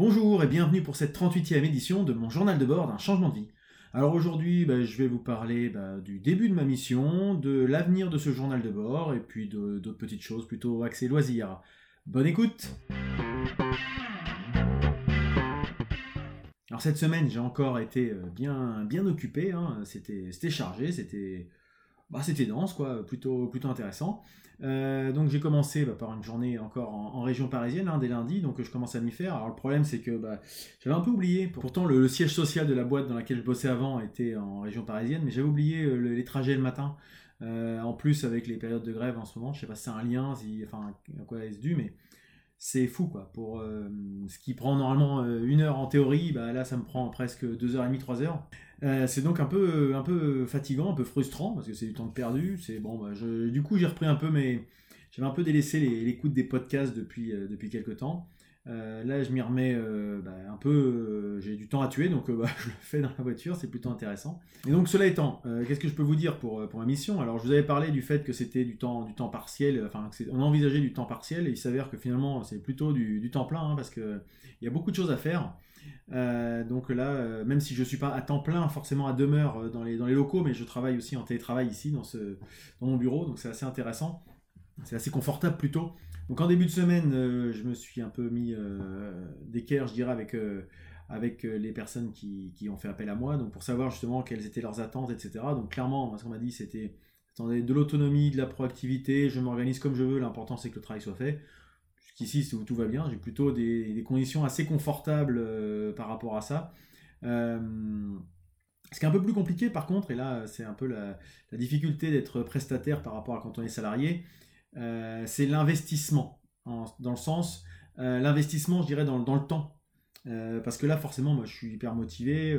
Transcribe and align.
Bonjour 0.00 0.42
et 0.42 0.46
bienvenue 0.46 0.82
pour 0.82 0.96
cette 0.96 1.14
38e 1.14 1.62
édition 1.62 2.04
de 2.04 2.14
mon 2.14 2.30
journal 2.30 2.58
de 2.58 2.64
bord 2.64 2.86
d'un 2.86 2.96
changement 2.96 3.28
de 3.28 3.34
vie. 3.34 3.48
Alors 3.92 4.14
aujourd'hui, 4.14 4.64
bah, 4.64 4.82
je 4.82 4.96
vais 4.96 5.06
vous 5.06 5.18
parler 5.18 5.68
bah, 5.68 5.98
du 5.98 6.20
début 6.20 6.48
de 6.48 6.54
ma 6.54 6.64
mission, 6.64 7.34
de 7.34 7.66
l'avenir 7.66 8.08
de 8.08 8.16
ce 8.16 8.32
journal 8.32 8.62
de 8.62 8.70
bord 8.70 9.12
et 9.12 9.20
puis 9.20 9.46
d'autres 9.46 9.98
petites 9.98 10.22
choses 10.22 10.48
plutôt 10.48 10.84
axées 10.84 11.06
loisirs. 11.06 11.60
Bonne 12.06 12.26
écoute 12.26 12.74
Alors 16.70 16.80
cette 16.80 16.96
semaine, 16.96 17.28
j'ai 17.28 17.38
encore 17.38 17.78
été 17.78 18.12
euh, 18.12 18.22
bien, 18.34 18.86
bien 18.86 19.04
occupé, 19.04 19.52
hein. 19.52 19.82
c'était 19.84 20.48
chargé, 20.48 20.92
c'était 20.92 21.46
bah, 22.10 22.20
c'était 22.22 22.46
dense, 22.46 22.74
quoi, 22.74 23.04
plutôt, 23.06 23.46
plutôt 23.46 23.68
intéressant. 23.68 24.22
Euh, 24.62 25.10
donc 25.12 25.30
j'ai 25.30 25.40
commencé 25.40 25.86
bah, 25.86 25.94
par 25.98 26.12
une 26.14 26.22
journée 26.22 26.58
encore 26.58 26.90
en, 26.90 27.22
région 27.22 27.48
parisienne, 27.48 27.88
hein, 27.88 27.98
dès 27.98 28.08
lundi, 28.08 28.40
donc 28.40 28.60
je 28.60 28.70
commence 28.70 28.94
à 28.94 29.00
m'y 29.00 29.10
faire. 29.10 29.34
Alors 29.34 29.48
le 29.48 29.54
problème 29.54 29.84
c'est 29.84 30.00
que 30.00 30.16
bah, 30.16 30.40
j'avais 30.80 30.94
un 30.94 31.00
peu 31.00 31.10
oublié, 31.10 31.46
pourtant 31.46 31.86
le, 31.86 32.08
siège 32.08 32.34
social 32.34 32.66
de 32.66 32.74
la 32.74 32.84
boîte 32.84 33.08
dans 33.08 33.14
laquelle 33.14 33.38
je 33.38 33.42
bossais 33.42 33.68
avant 33.68 34.00
était 34.00 34.36
en 34.36 34.60
région 34.60 34.84
parisienne, 34.84 35.22
mais 35.24 35.30
j'avais 35.30 35.48
oublié 35.48 35.82
euh, 35.84 35.96
les 35.96 36.24
trajets 36.24 36.54
le 36.54 36.62
matin. 36.62 36.96
Euh, 37.42 37.80
en 37.80 37.94
plus 37.94 38.24
avec 38.24 38.46
les 38.46 38.56
périodes 38.56 38.82
de 38.82 38.92
grève 38.92 39.18
en 39.18 39.24
ce 39.24 39.38
moment, 39.38 39.54
je 39.54 39.60
sais 39.60 39.66
pas 39.66 39.74
si 39.74 39.84
c'est 39.84 39.90
un 39.90 40.02
lien, 40.02 40.34
enfin 40.66 40.92
à 41.18 41.24
quoi 41.24 41.42
est-ce 41.42 41.58
dû, 41.58 41.74
mais 41.74 41.94
c'est 42.58 42.86
fou 42.86 43.06
quoi. 43.06 43.30
Pour 43.32 43.62
ce 44.28 44.38
qui 44.38 44.52
prend 44.52 44.76
normalement 44.76 45.24
une 45.24 45.62
heure 45.62 45.78
en 45.78 45.86
théorie, 45.86 46.32
bah, 46.32 46.52
là 46.52 46.66
ça 46.66 46.76
me 46.76 46.82
prend 46.82 47.08
presque 47.08 47.46
deux 47.56 47.76
heures 47.76 47.84
et 47.84 47.86
demie, 47.86 47.96
trois 47.96 48.20
heures. 48.20 48.46
Euh, 48.82 49.06
c'est 49.06 49.22
donc 49.22 49.40
un 49.40 49.46
peu, 49.46 49.94
un 49.94 50.02
peu 50.02 50.46
fatigant, 50.46 50.92
un 50.92 50.94
peu 50.94 51.04
frustrant, 51.04 51.52
parce 51.52 51.66
que 51.66 51.74
c'est 51.74 51.86
du 51.86 51.92
temps 51.92 52.06
perdu. 52.06 52.58
C'est 52.60 52.78
bon, 52.78 52.98
bah, 52.98 53.10
du 53.48 53.62
coup, 53.62 53.76
j'ai 53.76 53.86
repris 53.86 54.06
un 54.06 54.14
peu 54.14 54.30
mais 54.30 54.64
J'avais 55.12 55.28
un 55.28 55.32
peu 55.32 55.42
délaissé 55.42 55.80
l'écoute 55.80 56.32
des 56.32 56.44
podcasts 56.44 56.96
depuis, 56.96 57.32
euh, 57.32 57.46
depuis 57.48 57.68
quelques 57.70 57.98
temps. 57.98 58.28
Euh, 58.66 59.02
là, 59.04 59.22
je 59.22 59.32
m'y 59.32 59.40
remets 59.40 59.74
bah, 60.22 60.34
un 60.50 60.56
peu. 60.56 61.40
j'ai 61.40 61.56
du 61.56 61.66
temps 61.66 61.82
à 61.82 61.88
tuer, 61.88 62.08
donc 62.08 62.30
bah, 62.30 62.48
je 62.58 62.66
le 62.66 62.74
fais 62.80 63.00
dans 63.00 63.10
la 63.16 63.24
voiture, 63.24 63.56
c'est 63.56 63.70
plutôt 63.70 63.90
intéressant. 63.90 64.40
Et 64.66 64.70
donc, 64.70 64.88
cela 64.88 65.06
étant, 65.06 65.42
qu'est-ce 65.66 65.80
que 65.80 65.88
je 65.88 65.94
peux 65.94 66.02
vous 66.02 66.16
dire 66.16 66.38
pour, 66.38 66.66
pour 66.68 66.78
ma 66.78 66.86
mission? 66.86 67.20
Alors, 67.20 67.38
je 67.38 67.44
vous 67.44 67.52
avais 67.52 67.62
parlé 67.62 67.90
du 67.90 68.02
fait 68.02 68.22
que 68.24 68.32
c'était 68.32 68.64
du 68.64 68.76
temps, 68.76 69.04
du 69.04 69.14
temps 69.14 69.28
partiel, 69.28 69.84
enfin, 69.86 70.10
on 70.30 70.40
envisageait 70.40 70.80
du 70.80 70.92
temps 70.92 71.06
partiel, 71.06 71.48
et 71.48 71.50
il 71.50 71.56
s'avère 71.56 71.90
que 71.90 71.96
finalement, 71.96 72.42
c'est 72.44 72.62
plutôt 72.62 72.92
du, 72.92 73.20
du, 73.20 73.30
temps 73.30 73.44
plein, 73.44 73.60
hein, 73.60 73.76
parce 73.76 73.90
qu'il 73.90 74.20
y 74.62 74.66
a 74.66 74.70
beaucoup 74.70 74.90
de 74.90 74.96
choses 74.96 75.10
à 75.10 75.16
faire. 75.16 75.54
Euh, 76.12 76.64
donc 76.64 76.90
là, 76.90 77.08
euh, 77.10 77.44
même 77.44 77.60
si 77.60 77.74
je 77.74 77.80
ne 77.80 77.84
suis 77.84 77.96
pas 77.96 78.08
à 78.08 78.20
temps 78.20 78.40
plein 78.40 78.68
forcément 78.68 79.06
à 79.06 79.12
demeure 79.12 79.58
euh, 79.58 79.68
dans 79.68 79.84
les, 79.84 79.96
dans 79.96 80.06
les 80.06 80.14
locaux, 80.14 80.42
mais 80.42 80.54
je 80.54 80.64
travaille 80.64 80.96
aussi 80.96 81.16
en 81.16 81.22
télétravail 81.22 81.68
ici 81.68 81.92
dans, 81.92 82.02
ce, 82.02 82.38
dans 82.80 82.86
mon 82.86 82.96
bureau, 82.96 83.24
donc 83.26 83.38
c'est 83.38 83.48
assez 83.48 83.64
intéressant. 83.64 84.24
C'est 84.84 84.96
assez 84.96 85.10
confortable 85.10 85.56
plutôt. 85.56 85.92
Donc 86.28 86.40
en 86.40 86.46
début 86.46 86.64
de 86.64 86.70
semaine, 86.70 87.10
je 87.12 87.62
me 87.64 87.74
suis 87.74 88.00
un 88.00 88.08
peu 88.08 88.30
mis 88.30 88.54
d'équerre, 89.42 89.88
je 89.88 89.92
dirais, 89.92 90.12
avec, 90.12 90.34
avec 91.10 91.42
les 91.42 91.72
personnes 91.72 92.12
qui, 92.12 92.54
qui, 92.56 92.70
ont 92.70 92.78
fait 92.78 92.88
appel 92.88 93.10
à 93.10 93.14
moi, 93.14 93.36
donc 93.36 93.52
pour 93.52 93.62
savoir 93.62 93.90
justement 93.90 94.22
quelles 94.22 94.46
étaient 94.46 94.62
leurs 94.62 94.80
attentes, 94.80 95.10
etc. 95.10 95.40
Donc 95.54 95.72
clairement, 95.72 96.16
ce 96.16 96.22
qu'on 96.24 96.30
m'a 96.30 96.38
dit, 96.38 96.52
c'était 96.52 96.96
de 97.38 97.74
l'autonomie, 97.74 98.30
de 98.30 98.36
la 98.38 98.46
proactivité, 98.46 99.28
je 99.28 99.40
m'organise 99.40 99.78
comme 99.78 99.94
je 99.94 100.04
veux, 100.04 100.18
l'important 100.18 100.56
c'est 100.56 100.70
que 100.70 100.76
le 100.76 100.82
travail 100.82 101.02
soit 101.02 101.14
fait. 101.14 101.40
Ici, 102.20 102.48
tout 102.66 102.74
va 102.74 102.86
bien. 102.86 103.08
J'ai 103.10 103.16
plutôt 103.16 103.50
des, 103.50 104.04
conditions 104.06 104.44
assez 104.44 104.66
confortables 104.66 105.38
euh, 105.38 105.92
par 105.92 106.08
rapport 106.08 106.36
à 106.36 106.42
ça. 106.42 106.72
Euh, 107.24 107.58
ce 108.92 108.98
qui 108.98 109.06
est 109.06 109.08
un 109.08 109.12
peu 109.12 109.22
plus 109.22 109.32
compliqué, 109.32 109.70
par 109.70 109.86
contre, 109.86 110.10
et 110.10 110.14
là, 110.14 110.46
c'est 110.46 110.64
un 110.64 110.74
peu 110.74 110.86
la, 110.86 111.18
difficulté 111.52 112.10
d'être 112.10 112.42
prestataire 112.42 113.02
par 113.02 113.14
rapport 113.14 113.36
à 113.36 113.40
quand 113.40 113.58
on 113.58 113.62
est 113.62 113.68
salarié, 113.68 114.24
euh, 114.76 115.22
c'est 115.26 115.46
l'investissement. 115.46 116.40
Dans 116.66 117.10
le 117.10 117.16
sens, 117.16 117.64
l'investissement, 117.96 118.82
je 118.82 118.86
dirais, 118.86 119.04
dans, 119.04 119.18
le 119.18 119.46
temps. 119.46 119.80
parce 120.24 120.76
que 120.76 120.86
là, 120.86 120.96
forcément, 120.98 121.34
moi, 121.34 121.46
je 121.46 121.54
suis 121.54 121.72
hyper 121.72 121.94
motivé, 121.94 122.52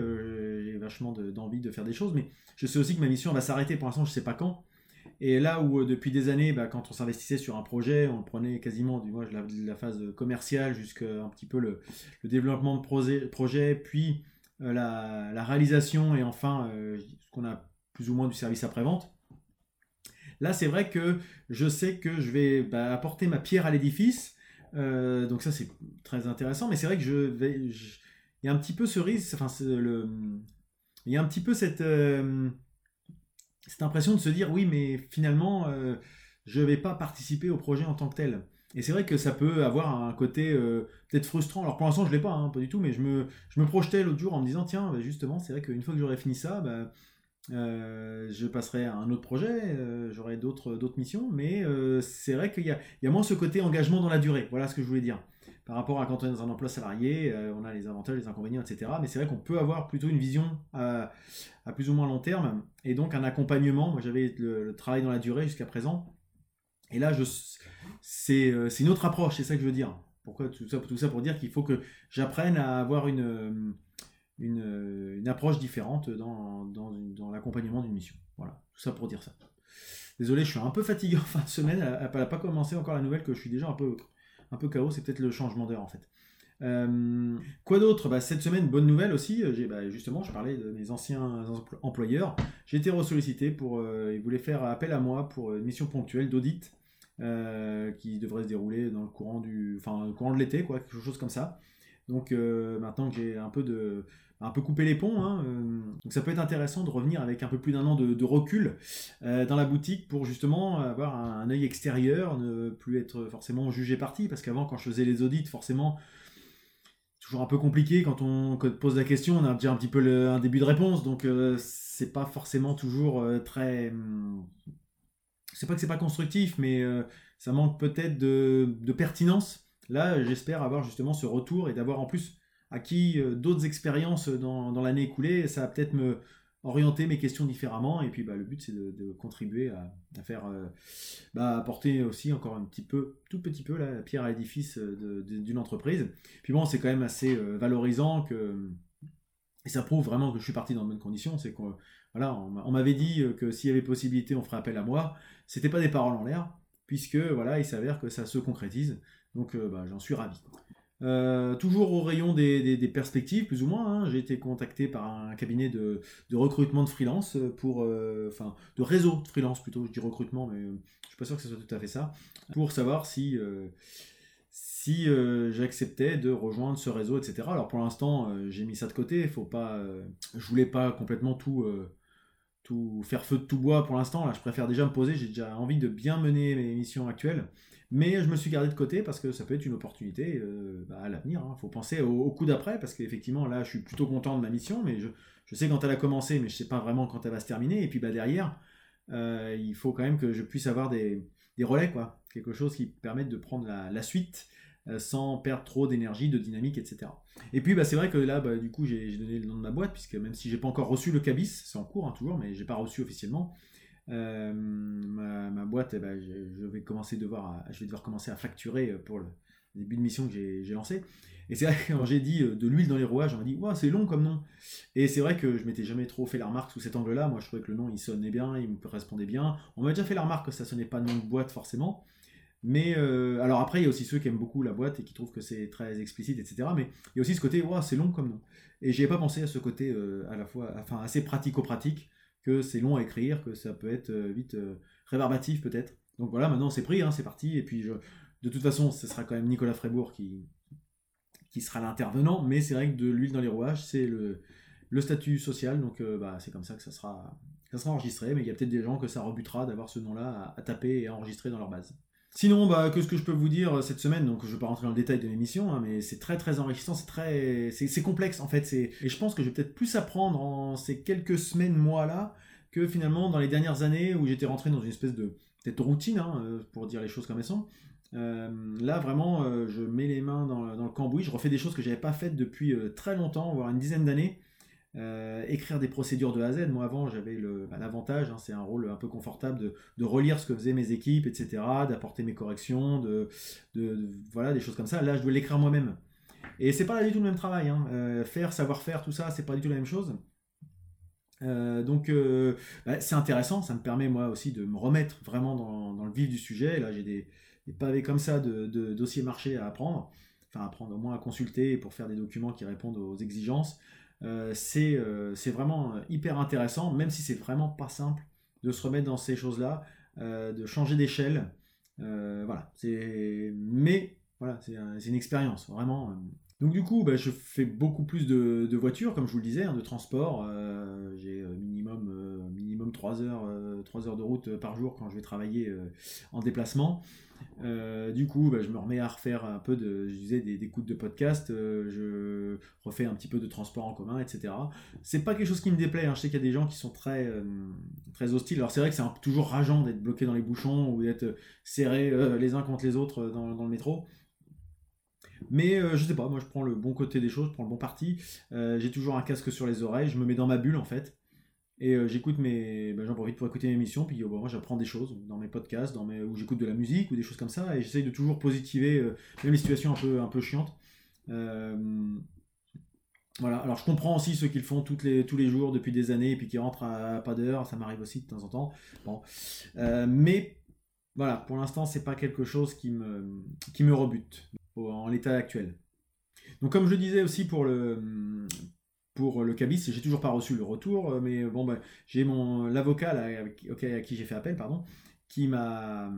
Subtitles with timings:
[0.64, 3.42] j'ai vachement d'envie de, faire des choses, mais je sais aussi que ma mission va
[3.42, 3.78] s'arrêter.
[3.78, 4.66] Pour l'instant, je ne sais pas quand.
[5.24, 8.24] Et là où euh, depuis des années, bah, quand on s'investissait sur un projet, on
[8.24, 11.80] prenait quasiment du moins la, phase commerciale jusqu'à un petit peu le,
[12.24, 14.24] développement de projet, puis
[14.62, 19.14] euh, la, réalisation et enfin euh, ce qu'on a plus ou moins du service après-vente.
[20.40, 21.20] Là, c'est vrai que
[21.52, 24.36] je sais que je vais bah, apporter ma pierre à l'édifice.
[24.74, 25.70] donc ça, c'est
[26.04, 26.68] très intéressant.
[26.68, 27.60] Mais c'est vrai que je vais...
[28.42, 30.10] Il y a un petit peu ce risque, enfin, le,
[31.06, 31.84] il y a un petit peu cette
[33.68, 35.96] cette impression de se dire oui, mais finalement, euh,
[36.46, 38.42] je ne vais pas participer au projet en tant que tel.
[38.74, 41.64] Et c'est vrai que ça peut avoir un côté euh, peut-être frustrant.
[41.64, 43.60] Alors pour l'instant, je ne l'ai pas, hein, pas du tout, mais je me, je
[43.60, 46.00] me projetais l'autre jour en me disant tiens, bah, justement, c'est vrai qu'une fois que
[46.00, 46.92] j'aurai fini ça, bah,
[47.50, 49.76] euh, je passerai à un autre projet,
[50.12, 51.64] j'aurai d'autres missions, mais
[52.02, 54.48] c'est vrai qu'il y a, moins ce côté engagement dans la durée.
[54.52, 55.20] Voilà ce que je voulais dire
[55.66, 58.18] par rapport à quand on est dans un emploi salarié, euh, on a les avantages,
[58.18, 58.92] les inconvénients, etc.
[59.00, 61.12] Mais c'est vrai qu'on peut avoir plutôt une vision à,
[61.76, 63.92] plus ou moins long terme et donc un accompagnement.
[63.92, 66.14] Moi, j'avais le, travail dans la durée jusqu'à présent.
[66.92, 67.26] Et là, euh,
[68.02, 69.98] c'est une autre approche, c'est ça que je veux dire.
[70.24, 73.74] Pourquoi tout ça, tout ça pour dire qu'il faut que j'apprenne à avoir une,
[74.40, 78.16] une, approche différente dans, dans, l'accompagnement d'une mission.
[78.38, 79.34] Voilà, tout ça pour dire ça.
[80.20, 81.80] Désolé, je suis un peu fatigué en fin de semaine.
[81.82, 83.98] Elle n'a pas commencé encore la nouvelle que je suis déjà un peu
[84.52, 86.02] un peu chaos, c'est peut-être le changement d'heure en fait.
[86.62, 88.08] Euh, quoi d'autre?
[88.08, 91.46] Bah, Cette semaine, bonne nouvelle aussi, euh, bah, justement, je parlais de mes anciens
[91.82, 95.88] employeurs, j'ai été ressollicité pour, euh, ils voulaient faire appel à moi pour une mission
[95.88, 96.72] ponctuelle d'audit
[98.00, 101.20] qui devrait se dérouler dans le courant, du, enfin, courant de l'été, quoi, quelque chose
[101.20, 101.60] comme ça.
[102.12, 104.06] Donc maintenant que j'ai un peu de,
[104.42, 105.44] un peu coupé les ponts, hein,
[106.04, 108.78] donc ça peut être intéressant de revenir avec un peu plus d'un an de, recul
[109.22, 114.28] dans la boutique pour justement avoir un, œil extérieur, ne plus être forcément jugé parti,
[114.28, 115.98] parce qu'avant quand je faisais les audits, forcément
[117.32, 120.30] toujours un peu compliqué quand on, pose la question, on a déjà un petit peu
[120.30, 123.92] un début de réponse, donc euh, c'est pas forcément toujours euh, très.
[123.92, 124.44] Hmm,
[125.54, 127.04] c'est pas que c'est pas constructif, mais euh,
[127.38, 129.71] ça manque peut-être de, pertinence.
[129.92, 132.38] Là, j'espère avoir justement ce retour et d'avoir en plus
[132.72, 135.48] acquis d'autres expériences dans, dans l'année écoulée.
[135.48, 136.20] Ça va peut-être me
[136.64, 138.02] orienter mes questions différemment.
[138.02, 140.68] Et puis bah, le but c'est de, contribuer à, faire euh,
[141.34, 145.24] bah, apporter aussi encore un petit peu, tout petit peu la pierre à l'édifice euh,
[145.26, 146.08] d'une entreprise.
[146.44, 148.70] Puis bon, c'est quand même assez euh, valorisant que
[149.64, 151.38] et ça prouve vraiment que je suis parti dans de bonnes conditions.
[151.38, 151.76] C'est qu'on
[152.14, 155.16] voilà, on m'avait dit que s'il y avait possibilité, on ferait appel à moi.
[155.48, 156.52] C'était pas des paroles en l'air,
[156.86, 159.00] puisque voilà, il s'avère que ça se concrétise.
[159.36, 160.40] Donc bah, j'en suis ravi.
[161.04, 164.10] Euh, toujours au rayon des, perspectives, plus ou moins, hein.
[164.10, 166.02] j'ai été contacté par un cabinet de,
[166.32, 170.60] recrutement de freelance, pour, euh, enfin de réseau de freelance plutôt, je dis recrutement, mais
[170.60, 172.14] je suis pas sûr que ce soit tout à fait ça,
[172.54, 173.40] pour savoir si,
[174.52, 175.08] si
[175.52, 177.48] j'acceptais de rejoindre ce réseau, etc.
[177.48, 179.28] Alors pour l'instant, j'ai mis ça de côté.
[179.28, 179.84] Faut pas,
[180.36, 181.66] je voulais pas complètement tout,
[182.64, 184.26] tout faire feu de tout bois pour l'instant.
[184.26, 185.16] Là, je préfère déjà me poser.
[185.16, 187.48] J'ai déjà envie de bien mener mes missions actuelles.
[187.92, 190.86] Mais je me suis gardé de côté parce que ça peut être une opportunité euh,
[190.88, 191.42] bah, à l'avenir.
[191.46, 191.56] Il hein.
[191.60, 194.82] faut penser au, coup d'après parce qu'effectivement, là, je suis plutôt content de ma mission,
[194.82, 195.10] mais je,
[195.54, 197.48] sais quand elle a commencé, mais je ne sais pas vraiment quand elle va se
[197.48, 197.84] terminer.
[197.84, 198.58] Et puis bah, derrière,
[199.12, 201.28] euh, il faut quand même que je puisse avoir des,
[201.62, 202.24] relais, quoi.
[202.34, 204.48] quelque chose qui permette de prendre la, suite
[204.88, 207.12] euh, sans perdre trop d'énergie, de dynamique, etc.
[207.52, 209.62] Et puis bah, c'est vrai que là, bah, du coup, j'ai donné le nom de
[209.62, 212.14] ma boîte, puisque même si j'ai pas encore reçu le cabis, c'est en cours hein,
[212.18, 213.54] toujours, mais j'ai pas reçu officiellement.
[214.12, 218.88] Euh, ma, boîte, eh ben, je, vais commencer devoir je vais devoir commencer à facturer
[219.06, 219.26] pour le
[219.76, 221.02] début de mission que j'ai lancé.
[221.52, 223.44] Et c'est vrai que quand j'ai dit euh, de l'huile dans les rouages, on m'a
[223.44, 224.42] dit ouais, c'est long comme nom.
[224.96, 227.28] Et c'est vrai que je m'étais jamais trop fait la remarque sous cet angle-là.
[227.28, 229.58] Moi, je trouvais que le nom il sonnait bien, il me correspondait bien.
[229.76, 232.06] On m'a déjà fait la remarque que ça sonnait pas nom de boîte forcément.
[232.64, 235.04] Mais euh, alors après, il y a aussi ceux qui aiment beaucoup la boîte et
[235.04, 236.70] qui trouvent que c'est très explicite, etc.
[236.76, 238.42] Mais il y a aussi ce côté, ouais, c'est long comme nom.
[238.82, 239.94] Et j'ai pas pensé à ce côté
[240.30, 242.10] à la fois, enfin assez pratico-pratique
[242.44, 245.96] que c'est long à écrire, que ça peut être euh, vite euh, rébarbatif peut-être.
[246.20, 247.58] Donc voilà, maintenant c'est pris, hein, c'est parti.
[247.58, 247.94] Et puis je,
[248.42, 250.48] de toute façon, ce sera quand même Nicolas Frébourg qui,
[251.52, 254.42] qui sera l'intervenant, mais c'est vrai que de l'huile dans les rouages, c'est le,
[254.90, 257.40] le statut social, donc euh, bah, c'est comme ça que ça sera,
[257.72, 260.00] ça sera enregistré, mais il y a peut-être des gens que ça rebutera d'avoir ce
[260.00, 261.96] nom-là à, taper et à enregistrer dans leur base.
[262.34, 264.54] Sinon, bah, que ce que je peux vous dire euh, cette semaine, donc je ne
[264.54, 267.06] vais pas rentrer dans le détail de l'émission, hein, mais c'est très très enrichissant, c'est
[267.06, 270.78] très, c'est complexe en fait, et je pense que je vais peut-être plus apprendre en
[270.78, 272.34] ces quelques semaines, mois là,
[272.72, 276.20] que finalement dans les dernières années où j'étais rentré dans une espèce de peut-être routine,
[276.20, 277.68] hein, euh, pour dire les choses comme elles sont.
[278.14, 278.50] Euh,
[278.80, 281.98] là vraiment, je mets les mains dans, le cambouis, je refais des choses que j'avais
[281.98, 284.40] pas faites depuis très longtemps, voire une dizaine d'années.
[284.98, 286.70] Euh, écrire des procédures de A à Z.
[286.70, 287.38] Moi, avant, j'avais
[287.70, 290.92] bah, l'avantage, hein, c'est un rôle un peu confortable de, relire ce que faisaient mes
[290.92, 293.30] équipes, etc., d'apporter mes corrections, de,
[294.34, 295.02] voilà, des choses comme ça.
[295.02, 295.96] Là, je dois l'écrire moi-même.
[296.60, 297.70] Et c'est pas du tout le même travail.
[297.70, 297.88] Hein.
[297.92, 300.14] Euh, faire, savoir faire, tout ça, c'est pas du tout la même chose.
[301.44, 302.12] Euh, donc
[302.86, 305.56] bah, c'est intéressant, ça me permet moi aussi de me remettre vraiment
[305.96, 306.80] dans, le vif du sujet.
[306.80, 307.28] Là j'ai des,
[307.80, 310.12] pavés comme ça de, de, dossiers marchés à apprendre,
[310.50, 313.80] enfin apprendre au moins à consulter pour faire des documents qui répondent aux exigences.
[314.24, 318.24] Euh, euh, c'est vraiment euh, hyper intéressant, même si c'est vraiment pas simple
[318.64, 319.84] de se remettre dans ces choses-là,
[320.18, 321.50] de changer d'échelle.
[321.98, 326.16] voilà, mais voilà, c'est une expérience, vraiment.
[326.62, 329.64] Donc du coup, bah, je fais beaucoup plus de, voitures, comme je vous le disais,
[329.64, 330.48] hein, de transport.
[331.16, 333.48] J'ai minimum, minimum 3 heures,
[333.84, 335.74] 3 heures de route par jour quand je vais travailler
[336.32, 337.02] en déplacement.
[337.64, 340.64] Euh, du coup, bah, je me remets à refaire un peu de, je disais, des
[340.64, 344.54] écoutes de podcast, euh, je refais un petit peu de transport en commun, etc.
[345.04, 346.06] C'est pas quelque chose qui me déplaît.
[346.06, 346.16] Hein.
[346.16, 347.44] Je sais qu'il y a des gens qui sont très, euh,
[348.14, 348.58] très hostiles.
[348.58, 352.12] Alors c'est vrai que c'est toujours rageant d'être bloqué dans les bouchons ou d'être serré
[352.40, 354.06] les uns contre les autres dans, le métro.
[355.50, 357.70] Mais je sais pas, moi je prends le bon côté des choses, je prends le
[357.70, 358.18] bon parti.
[358.52, 361.18] J'ai toujours un casque sur les oreilles, je me mets dans ma bulle en fait.
[361.82, 362.94] Et euh, j'écoute mes.
[362.94, 365.96] Ben, j'en profite pour écouter mes émissions, puis moi j'apprends des choses dans mes podcasts,
[365.96, 368.12] dans mes, où j'écoute de la musique ou des choses comme ça, et j'essaye de
[368.12, 370.78] toujours positiver, euh, même les situations un peu, un peu chiantes.
[371.30, 371.76] Euh,
[373.40, 376.12] voilà, alors je comprends aussi ceux qui le font les, tous les jours depuis des
[376.12, 378.72] années, et puis qui rentrent à, pas d'heure, ça m'arrive aussi de temps en temps.
[379.04, 379.22] Bon.
[380.08, 380.58] mais
[381.16, 383.44] voilà, pour l'instant, c'est pas quelque chose qui me,
[383.74, 384.52] qui me rebute
[384.90, 385.78] en l'état actuel.
[386.62, 388.02] Donc comme je disais aussi pour le,
[389.14, 392.68] pour le cabis, j'ai toujours pas reçu le retour, euh, mais bon, bah, j'ai mon
[392.68, 393.50] l'avocat à
[394.02, 394.84] qui j'ai fait appel, pardon,
[395.28, 396.12] qui m'a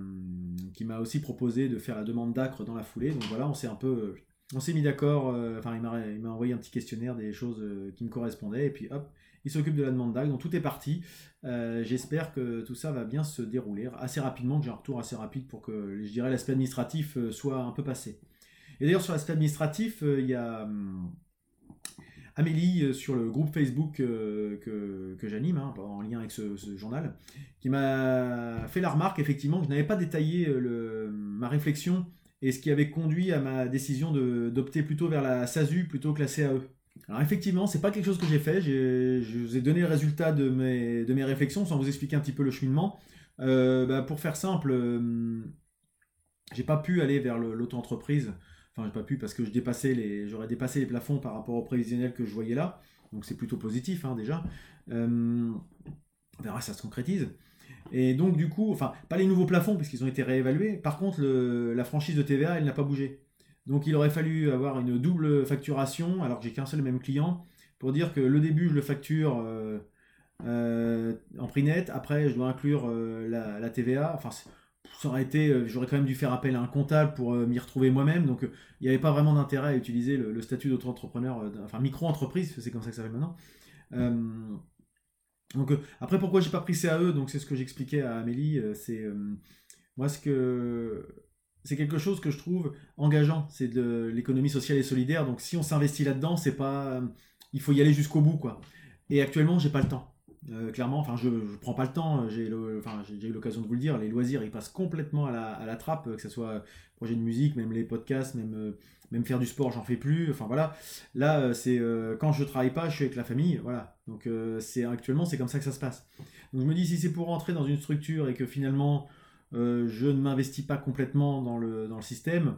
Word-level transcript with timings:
qui 0.73 0.85
m'a 0.85 0.99
aussi 0.99 1.19
proposé 1.21 1.69
de 1.69 1.77
faire 1.77 1.95
la 1.95 2.03
demande 2.03 2.33
d'acre 2.33 2.63
dans 2.63 2.75
la 2.75 2.83
foulée. 2.83 3.11
Donc 3.11 3.23
voilà, 3.23 3.47
on 3.47 3.53
s'est 3.53 3.67
un 3.67 3.75
peu 3.75 4.15
on 4.53 4.59
s'est 4.59 4.73
mis 4.73 4.81
d'accord. 4.81 5.29
Euh, 5.33 5.59
enfin, 5.59 5.75
il 5.75 6.21
m'a 6.21 6.29
envoyé 6.29 6.53
un 6.53 6.57
petit 6.57 6.71
questionnaire 6.71 7.15
des 7.15 7.33
choses 7.33 7.61
euh, 7.61 7.91
qui 7.95 8.03
me 8.03 8.09
correspondaient, 8.09 8.67
et 8.67 8.69
puis 8.69 8.87
hop, 8.91 9.09
il 9.45 9.51
s'occupe 9.51 9.75
de 9.75 9.83
la 9.83 9.91
demande 9.91 10.13
d'acre. 10.13 10.29
Donc 10.29 10.41
tout 10.41 10.55
est 10.55 10.61
parti. 10.61 11.03
J'espère 11.43 12.31
que 12.33 12.61
tout 12.61 12.75
ça 12.75 12.93
va 12.93 13.03
bien 13.03 13.23
se 13.23 13.41
dérouler 13.41 13.89
assez 13.97 14.21
rapidement, 14.21 14.59
que 14.59 14.65
j'ai 14.65 14.71
un 14.71 14.75
retour 14.75 14.99
assez 14.99 15.15
rapide 15.15 15.45
pour 15.47 15.61
que 15.61 16.01
je 16.01 16.09
dirais 16.09 16.29
l'aspect 16.29 16.53
administratif 16.53 17.17
soit 17.31 17.61
un 17.61 17.71
peu 17.71 17.83
passé. 17.83 18.21
Et 18.83 18.85
d'ailleurs 18.85 19.01
sur 19.01 19.13
l'aspect 19.13 19.31
administratif, 19.31 20.03
il 20.03 20.25
y 20.25 20.33
a 20.33 20.63
hum, 20.63 21.09
Amélie 22.35 22.83
euh, 22.83 22.93
sur 22.93 23.15
le 23.15 23.29
groupe 23.29 23.53
Facebook 23.53 24.01
euh, 24.01 24.57
que, 25.17 25.27
j'anime, 25.27 25.57
hein, 25.57 25.73
en 25.77 26.01
lien 26.01 26.19
avec 26.19 26.31
ce, 26.31 26.57
journal, 26.75 27.15
qui 27.61 27.69
m'a 27.69 28.67
fait 28.67 28.81
la 28.81 28.89
remarque 28.89 29.19
effectivement 29.19 29.59
que 29.59 29.65
je 29.65 29.69
n'avais 29.69 29.83
pas 29.85 29.95
détaillé 29.95 30.49
euh, 30.49 31.09
ma 31.13 31.47
réflexion 31.47 32.05
et 32.41 32.51
ce 32.51 32.59
qui 32.59 32.71
avait 32.71 32.89
conduit 32.89 33.31
à 33.31 33.39
ma 33.39 33.67
décision 33.67 34.11
d'opter 34.11 34.83
plutôt 34.83 35.07
vers 35.07 35.21
la 35.21 35.47
SASU 35.47 35.87
plutôt 35.87 36.11
que 36.13 36.19
la 36.19 36.27
CAE. 36.27 36.59
Alors 37.07 37.21
effectivement, 37.21 37.67
c'est 37.67 37.79
pas 37.79 37.89
quelque 37.89 38.05
chose 38.05 38.17
que 38.17 38.25
j'ai 38.25 38.39
fait. 38.39 38.59
Je 38.61 39.37
vous 39.37 39.55
ai 39.55 39.61
donné 39.61 39.79
le 39.79 39.87
résultat 39.87 40.33
de 40.33 40.49
mes, 40.49 41.05
de 41.05 41.13
mes 41.13 41.23
réflexions 41.23 41.65
sans 41.65 41.77
vous 41.77 41.87
expliquer 41.87 42.17
un 42.17 42.19
petit 42.19 42.33
peu 42.33 42.43
le 42.43 42.51
cheminement. 42.51 42.99
Bah, 43.37 44.03
pour 44.05 44.19
faire 44.19 44.35
simple, 44.35 45.01
j'ai 46.53 46.63
pas 46.63 46.77
pu 46.77 47.01
aller 47.01 47.19
vers 47.19 47.37
l'auto-entreprise 47.37 48.33
Enfin, 48.75 48.87
j'ai 48.87 48.93
pas 48.93 49.03
pu 49.03 49.17
parce 49.17 49.33
que 49.33 49.43
j'aurais 50.25 50.47
dépassé 50.47 50.79
les 50.79 50.85
plafonds 50.85 51.19
par 51.19 51.35
rapport 51.35 51.55
au 51.55 51.61
prévisionnel 51.61 52.13
que 52.13 52.25
je 52.25 52.33
voyais 52.33 52.55
là. 52.55 52.81
Donc 53.11 53.25
c'est 53.25 53.37
plutôt 53.37 53.57
positif 53.57 54.03
hein, 54.05 54.15
déjà. 54.15 54.43
Euh, 54.91 55.51
on 56.39 56.43
verra 56.43 56.59
si 56.59 56.71
ça 56.71 56.73
se 56.73 56.81
concrétise. 56.81 57.29
Et 57.91 58.15
donc 58.15 58.35
du 58.35 58.49
coup, 58.49 58.71
enfin, 58.71 58.93
pas 59.09 59.17
les 59.17 59.27
nouveaux 59.27 59.45
plafonds 59.45 59.75
puisqu'ils 59.75 60.03
ont 60.03 60.07
été 60.07 60.23
réévalués. 60.23 60.77
Par 60.77 60.97
contre, 60.97 61.21
la 61.21 61.83
franchise 61.83 62.15
de 62.15 62.23
TVA, 62.23 62.57
elle 62.57 62.65
n'a 62.65 62.73
pas 62.73 62.83
bougé. 62.83 63.21
Donc 63.67 63.85
il 63.85 63.95
aurait 63.95 64.09
fallu 64.09 64.51
avoir 64.51 64.79
une 64.79 64.97
double 64.97 65.45
facturation 65.45 66.23
alors 66.23 66.39
que 66.39 66.45
j'ai 66.45 66.51
qu'un 66.53 66.65
seul 66.65 66.81
même 66.81 66.99
client 66.99 67.45
pour 67.77 67.93
dire 67.93 68.13
que 68.13 68.19
le 68.19 68.39
début 68.39 68.69
je 68.69 68.73
le 68.73 68.81
facture 68.81 69.41
euh, 69.45 69.79
euh, 70.45 71.13
en 71.37 71.47
prix 71.47 71.63
net, 71.63 71.89
après 71.93 72.29
je 72.29 72.35
dois 72.35 72.47
inclure 72.47 72.89
la, 72.89 73.59
la, 73.59 73.69
TVA. 73.69 74.13
Enfin, 74.15 74.31
ça 75.03 75.09
aurait 75.09 75.23
été, 75.23 75.67
j'aurais 75.67 75.87
quand 75.87 75.97
même 75.97 76.05
dû 76.05 76.15
faire 76.15 76.33
appel 76.33 76.55
à 76.55 76.61
un 76.61 76.67
comptable 76.67 77.13
pour 77.13 77.33
m'y 77.33 77.59
retrouver 77.59 77.91
moi-même. 77.91 78.25
Donc, 78.25 78.41
il 78.41 78.83
n'y 78.83 78.89
avait 78.89 78.99
pas 78.99 79.11
vraiment 79.11 79.33
d'intérêt 79.33 79.69
à 79.69 79.75
utiliser 79.75 80.17
le, 80.17 80.41
statut 80.41 80.69
d'auto-entrepreneur, 80.69 81.51
enfin 81.63 81.79
micro-entreprise, 81.79 82.55
c'est 82.57 82.71
comme 82.71 82.81
ça 82.81 82.89
que 82.89 82.95
ça 82.95 83.03
s'appelle 83.03 83.19
maintenant. 83.19 83.35
donc, 85.55 85.73
après, 86.01 86.19
pourquoi 86.19 86.41
j'ai 86.41 86.49
pas 86.49 86.61
pris 86.61 86.73
CAE 86.73 87.11
Donc, 87.11 87.29
c'est 87.29 87.39
ce 87.39 87.45
que 87.45 87.55
j'expliquais 87.55 88.01
à 88.01 88.17
Amélie. 88.17 88.61
c'est 88.73 89.05
moi 89.97 90.09
ce 90.09 90.19
que 90.19 91.05
c'est 91.63 91.77
quelque 91.77 91.97
chose 91.97 92.19
que 92.19 92.31
je 92.31 92.37
trouve 92.37 92.73
engageant. 92.97 93.47
C'est 93.49 93.67
de 93.67 94.11
l'économie 94.13 94.49
sociale 94.49 94.77
et 94.77 94.83
solidaire. 94.83 95.25
Donc 95.25 95.41
si 95.41 95.57
on 95.57 95.63
s'investit 95.63 96.03
là-dedans, 96.03 96.37
c'est 96.37 96.55
pas, 96.55 97.01
il 97.53 97.61
faut 97.61 97.71
y 97.71 97.81
aller 97.81 97.93
jusqu'au 97.93 98.21
bout, 98.21 98.37
quoi. 98.37 98.61
Et 99.09 99.21
actuellement, 99.21 99.59
j'ai 99.59 99.69
pas 99.69 99.81
le 99.81 99.87
temps. 99.87 100.12
Euh, 100.51 100.71
clairement, 100.71 100.99
enfin, 100.99 101.15
je, 101.15 101.29
je 101.29 101.57
prends 101.57 101.73
pas 101.73 101.83
le 101.83 101.93
temps. 101.93 102.27
J'ai, 102.29 102.51
enfin, 102.77 103.01
j'ai 103.07 103.27
eu 103.27 103.31
l'occasion 103.31 103.61
de 103.61 103.67
vous 103.67 103.73
le 103.73 103.79
dire. 103.79 103.97
Les 103.97 104.09
loisirs, 104.09 104.43
ils 104.43 104.51
passent 104.51 104.69
complètement 104.69 105.25
à 105.25 105.65
la, 105.65 105.75
trappe, 105.75 106.15
que 106.15 106.21
ce 106.21 106.29
soit 106.29 106.63
projet 106.97 107.15
de 107.15 107.21
musique, 107.21 107.55
même 107.55 107.71
les 107.71 107.83
podcasts, 107.83 108.35
même, 108.35 108.53
euh, 108.55 108.71
même 109.11 109.25
faire 109.25 109.39
du 109.39 109.45
sport, 109.45 109.71
j'en 109.71 109.83
fais 109.83 109.95
plus. 109.95 110.31
Enfin 110.31 110.45
voilà. 110.47 110.75
Là, 111.15 111.39
euh, 111.39 111.53
c'est 111.53 111.81
quand 112.19 112.31
je 112.31 112.43
travaille 112.43 112.73
pas, 112.73 112.89
je 112.89 112.95
suis 112.95 113.05
avec 113.05 113.15
la 113.15 113.23
famille, 113.23 113.59
voilà. 113.63 113.95
Donc 114.07 114.27
actuellement, 114.91 115.25
c'est 115.25 115.37
comme 115.37 115.47
ça 115.47 115.59
que 115.59 115.65
ça 115.65 115.71
se 115.71 115.79
passe. 115.79 116.05
Donc 116.51 116.61
je 116.61 116.67
me 116.67 116.73
dis 116.73 116.85
si 116.85 116.97
c'est 116.97 117.11
pour 117.11 117.27
rentrer 117.27 117.53
dans 117.53 117.65
une 117.65 117.77
structure 117.77 118.27
et 118.27 118.33
que 118.33 118.45
finalement 118.45 119.07
euh, 119.55 119.87
je 119.87 120.07
ne 120.07 120.19
m'investis 120.19 120.65
pas 120.65 120.77
complètement 120.77 121.41
dans 121.41 121.57
le, 121.57 121.87
dans 121.87 121.97
le 121.97 122.01
système. 122.01 122.55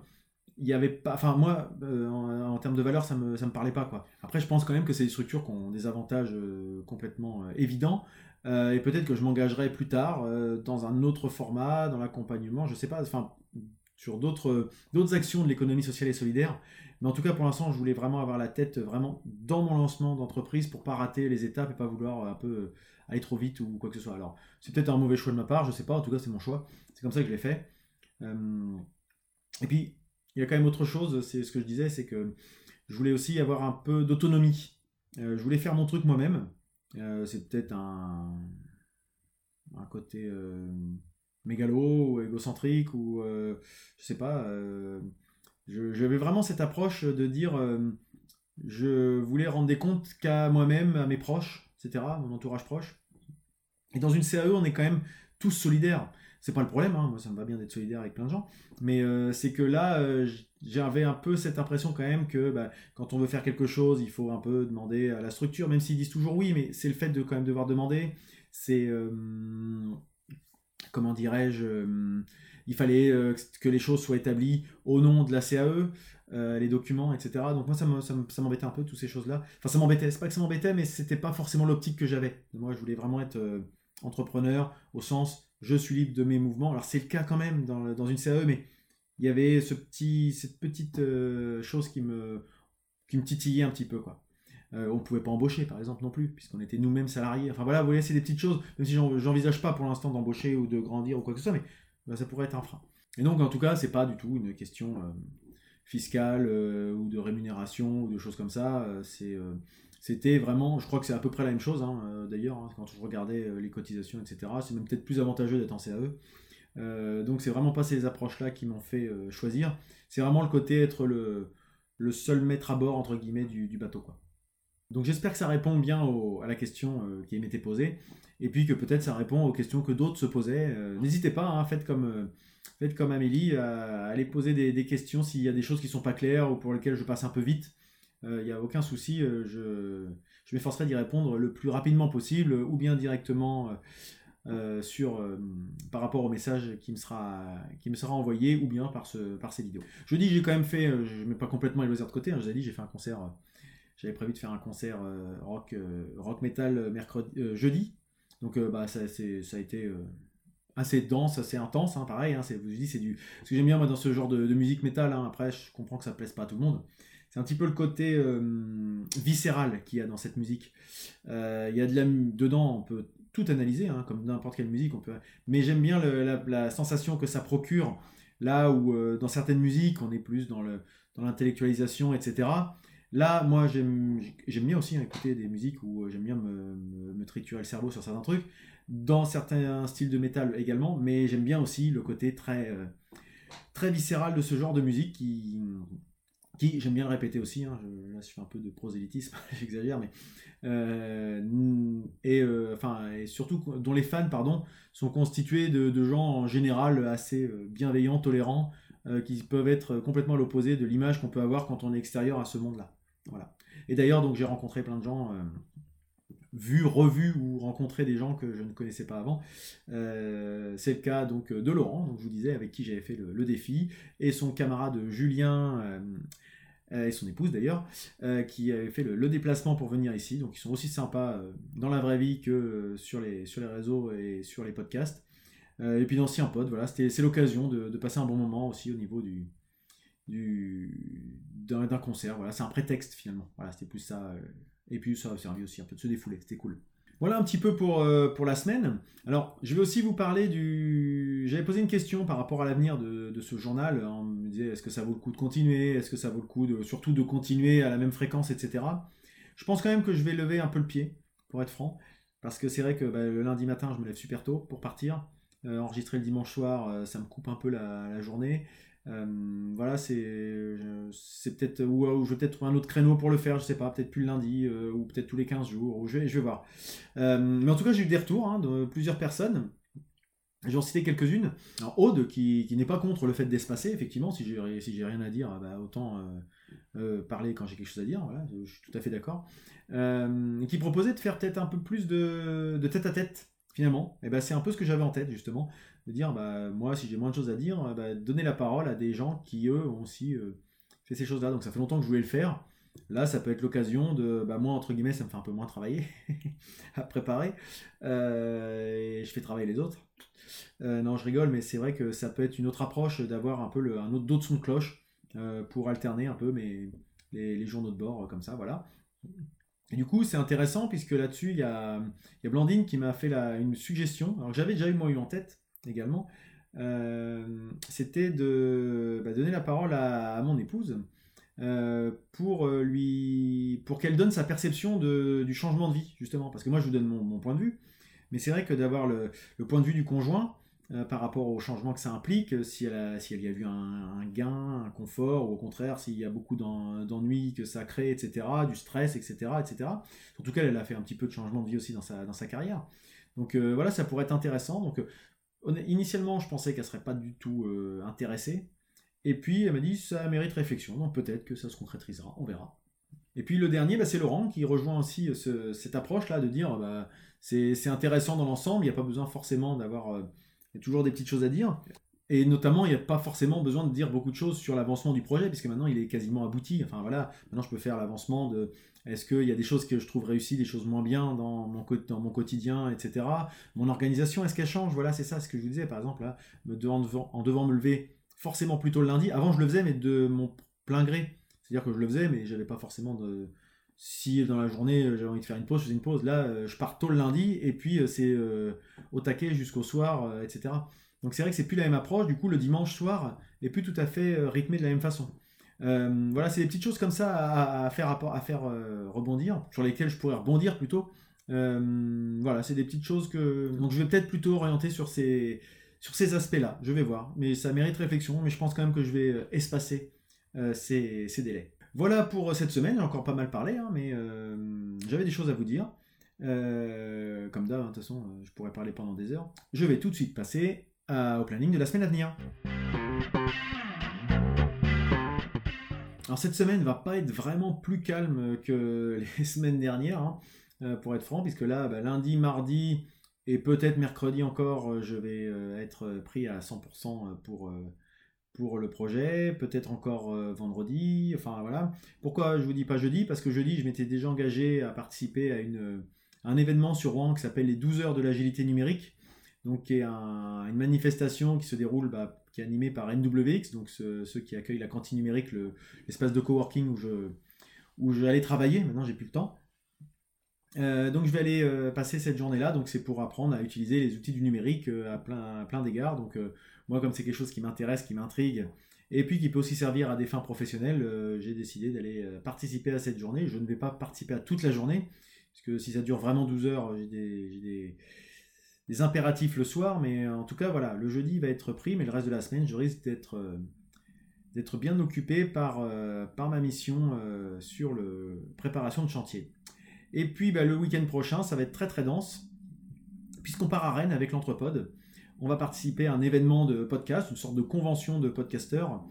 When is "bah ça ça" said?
158.60-159.58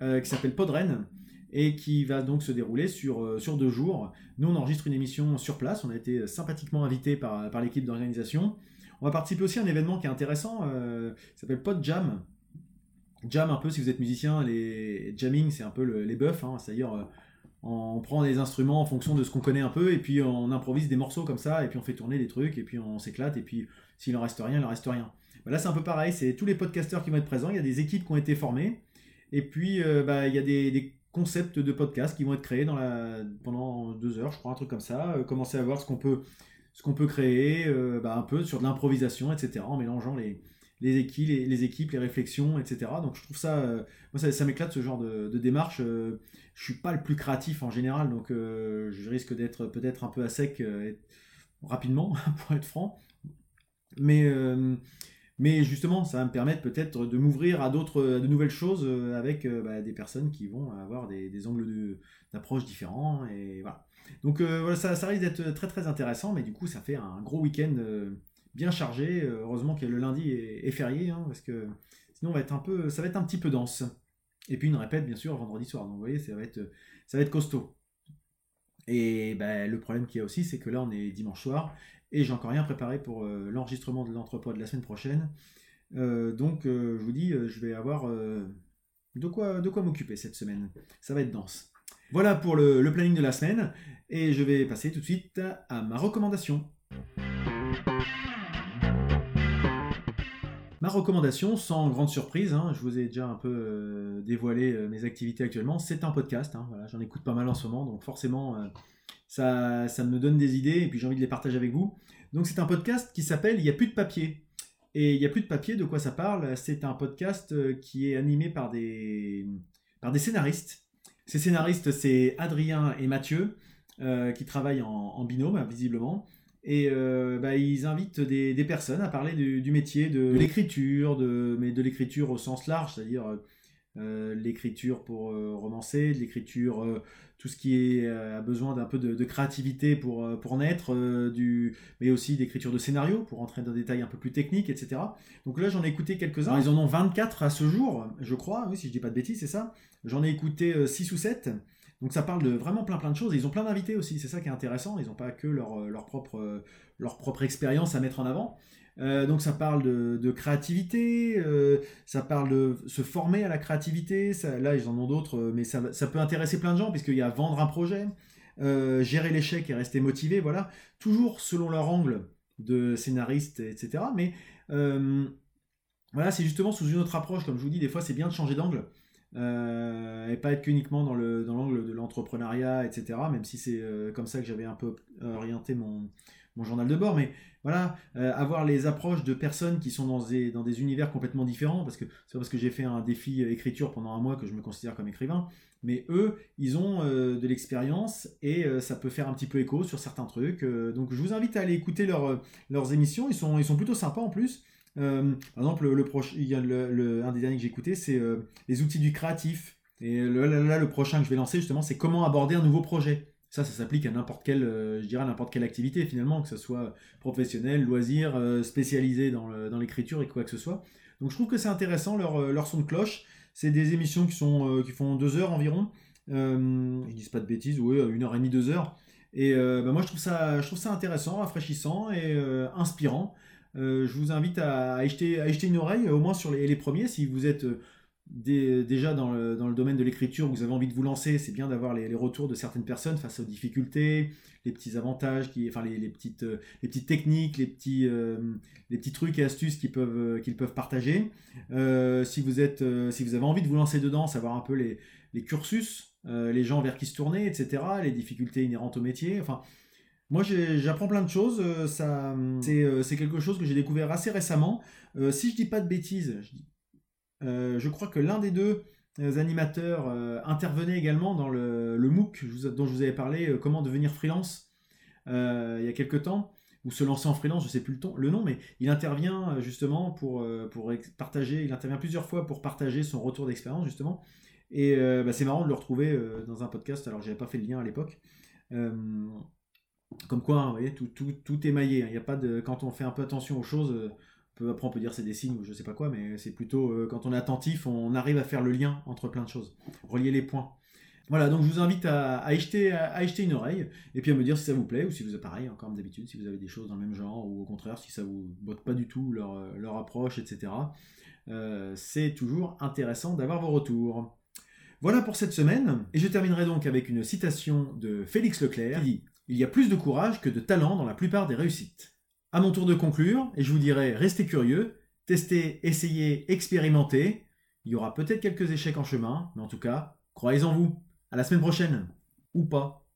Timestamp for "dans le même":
306.88-307.14